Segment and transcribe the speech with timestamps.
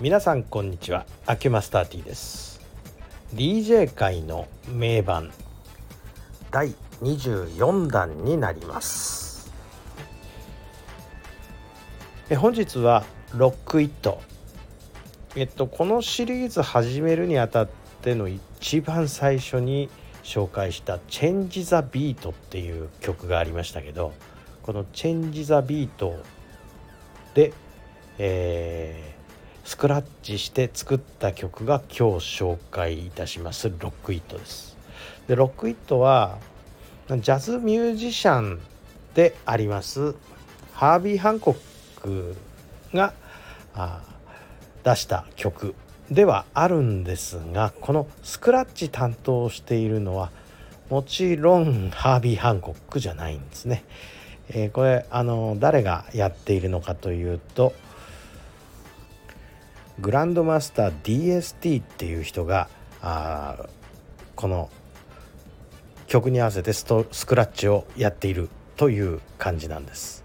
[0.00, 1.06] 皆さんこんにちは。
[1.26, 2.60] アキュマスター T です。
[3.34, 5.32] DJ 界の名盤。
[6.52, 9.50] 第24弾になります。
[12.30, 13.04] え本日は
[13.34, 14.20] Rock It。
[15.34, 17.68] えっとこのシリーズ始めるにあたっ
[18.00, 19.88] ての一番最初に
[20.22, 24.12] 紹介した「チェンジ・ザ・ビート」っていう曲がありましたけど
[24.62, 26.22] この「Change the Beat」
[27.34, 27.52] で、
[28.18, 29.17] えー、
[29.68, 34.78] スクラッチして作った曲が今日紹介いたしますロックイットです。
[35.28, 36.38] でロックイットは
[37.10, 38.60] ジャズミュージシャン
[39.12, 40.14] であります
[40.72, 42.34] ハービー・ハンコック
[42.94, 43.12] が
[44.84, 45.74] 出した曲
[46.10, 50.30] ではあるんですがこのスクラッチ担当しているのは
[50.88, 53.84] もちろんハービー・ハンコックじゃないんですね。
[54.48, 57.74] えー、これあの誰がやっているのかというと
[60.00, 62.68] グランドマスター DST っていう人が
[63.02, 63.66] あ
[64.36, 64.70] この
[66.06, 70.24] 曲に合わせてストスクラッチをやっているという感じなんです。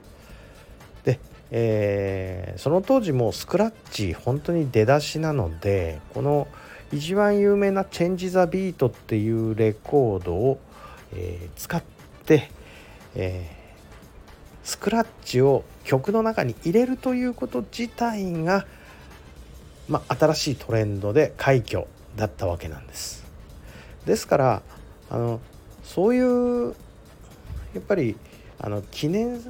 [1.04, 1.20] で、
[1.52, 6.48] えー、その当時もスクラッチ本当に出だしなのでこの
[6.92, 10.60] 一番有名な「チェンジ・ザ・ビート」っていうレコードを、
[11.14, 11.84] えー、使っ
[12.26, 12.50] て、
[13.16, 13.64] えー
[14.64, 18.66] スクラッチを曲の中に入れるということ自体が、
[19.88, 23.26] まあ、新しいトレンドで快挙だったわけなんです。
[24.06, 24.62] ですから
[25.10, 25.40] あの
[25.84, 26.76] そういう
[27.74, 28.16] やっぱり
[28.60, 29.42] あの記念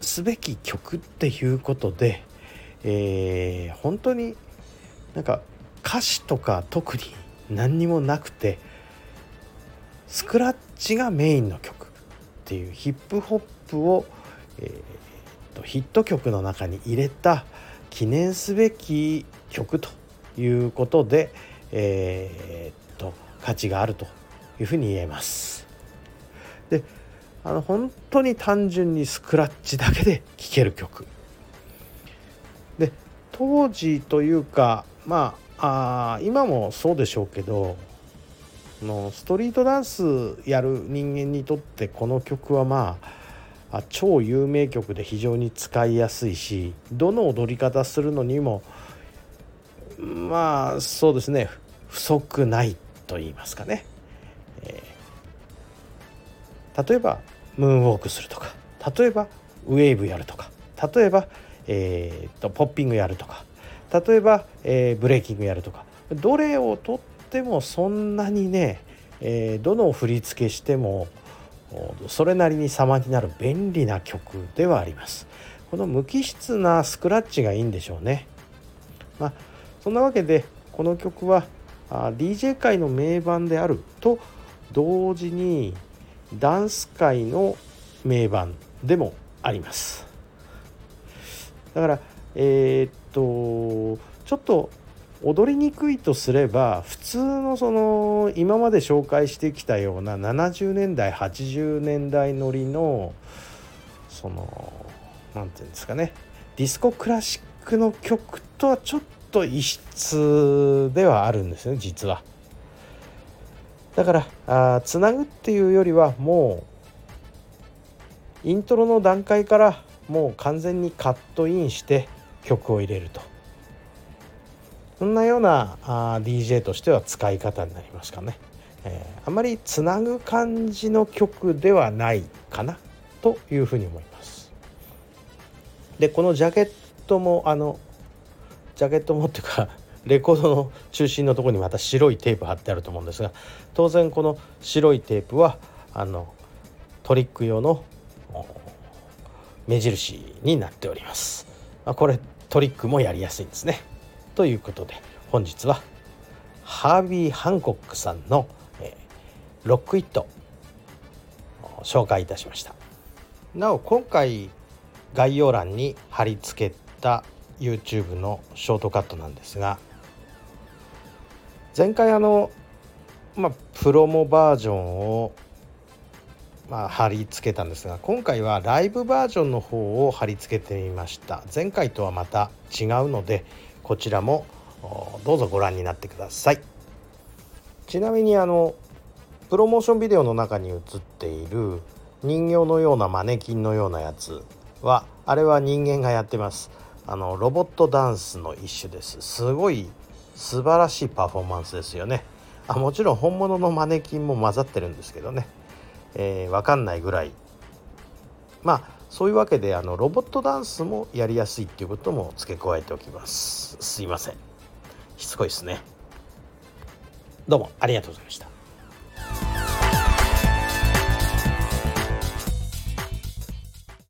[0.00, 2.22] すべき曲っていうことで、
[2.84, 4.36] えー、本当に
[5.14, 5.40] なんか
[5.84, 7.02] 歌詞とか特に
[7.50, 8.58] 何にもなくて
[10.06, 11.88] スクラッチがメインの曲っ
[12.44, 14.06] ていうヒップホップを
[14.60, 17.44] えー、とヒット曲の中に入れた
[17.90, 19.88] 記念すべき曲と
[20.38, 21.32] いうことで、
[21.72, 24.06] えー、と価値があると
[24.60, 25.66] いうふうに言えます。
[26.70, 26.82] で
[27.44, 31.06] あの本当に単純にスクラッチだけで聴ける曲。
[32.78, 32.92] で
[33.32, 37.76] 当時というかまああ今もそうでしょうけど
[38.82, 43.08] のストリートダンスやる人間にとってこの曲はまあ
[43.70, 48.62] あ超有名曲で非常に使いやすいしどの踊り方するのにも
[49.98, 51.50] まあそうですね
[51.88, 52.76] 不足ない
[53.06, 53.84] と言いますかね、
[54.62, 57.18] えー、例えば
[57.56, 58.54] ムーンウォークするとか
[58.96, 59.26] 例えば
[59.66, 60.50] ウェーブやるとか
[60.94, 61.26] 例えば、
[61.66, 63.44] えーと、ポッピングやるとか
[63.92, 66.98] 例えば、えー、ブレーキングやるとかどれをとっ
[67.30, 68.80] てもそんなにね、
[69.20, 71.08] えー、どの振り付けしても
[72.08, 75.26] それなりに様になる便利な曲ではあります。
[75.70, 78.26] この無機質なスクラッチがいいんでしょうね。
[79.18, 79.32] まあ
[79.80, 81.46] そんなわけでこの曲は
[81.90, 84.18] あ DJ 界の名盤であると
[84.72, 85.74] 同時に
[86.34, 87.56] ダンス界の
[88.04, 89.12] 名盤でも
[89.42, 90.06] あります。
[91.74, 92.00] だから
[92.34, 94.70] えー、っとちょっと
[95.22, 103.12] 踊りにくいとすれば普通のその今まで紹介してきたような70年代80年代乗りの
[104.08, 104.72] その
[105.34, 106.12] 何て言うんですかね
[106.56, 109.00] ディスコクラシックの曲とはちょっ
[109.32, 112.22] と異質ではあるんですね実は。
[113.96, 116.64] だからつなぐっていうよりはも
[118.44, 122.08] うイントロの段階からもう完全にカットインして
[122.44, 123.37] 曲を入れると。
[124.98, 128.38] そんなようなあ DJ としては使い方になりますかね、
[128.84, 132.78] えー、あまりつなぐ感じの曲ではないかな
[133.22, 134.50] というふうに思います
[135.98, 136.70] でこのジャケッ
[137.06, 137.78] トもあの
[138.76, 139.68] ジャケットも っていうか
[140.04, 143.32] レコードの中心のところにまた白いテープ貼ってあると思うんですが
[143.74, 145.58] 当然この白いテープは
[145.92, 146.32] あの
[147.02, 147.84] トリック用の
[149.66, 151.46] 目印になっております。
[151.84, 152.18] ま、これ
[152.48, 153.80] トリックもやりやすいんですね。
[154.38, 154.94] ということで
[155.32, 155.80] 本日は
[156.62, 158.46] ハービー・ハンコックさんの、
[158.80, 160.28] えー、ロックイット
[161.82, 162.72] 紹介いたしました。
[163.56, 164.48] なお今回
[165.12, 167.24] 概要欄に貼り付けた
[167.58, 169.80] YouTube のショートカットなんですが
[171.76, 172.52] 前回あの
[173.34, 175.32] まあプロモバージョンを
[176.68, 181.42] まあ、貼り付けたんですが今回はライブバージョンの方を貼り付けてみました。
[181.52, 183.46] 前回とはまた違うので
[183.88, 184.44] こちらも
[185.24, 186.60] どうぞご覧になってください。
[187.86, 188.74] ちなみにあの
[189.48, 190.78] プロモーションビデオの中に映っ
[191.18, 191.80] ている
[192.22, 194.44] 人形のようなマネキンのようなやつ
[194.82, 196.70] はあれは人間がやってます。
[197.06, 199.22] あのロボットダンスの一種です。
[199.22, 199.88] すごい
[200.34, 202.24] 素晴らしいパフォーマンスですよね。
[202.66, 205.48] あもちろん本物のマネキンも混ざってるんですけどね、
[206.14, 207.32] えー、分かんないぐらい。
[208.62, 213.76] まあそういうわけであのロボットダンスもやりやすいっていうことも付け加えておきます。
[213.80, 214.34] すいません。
[215.16, 215.80] しつこいですね。
[217.48, 218.57] どうもありがとうございました。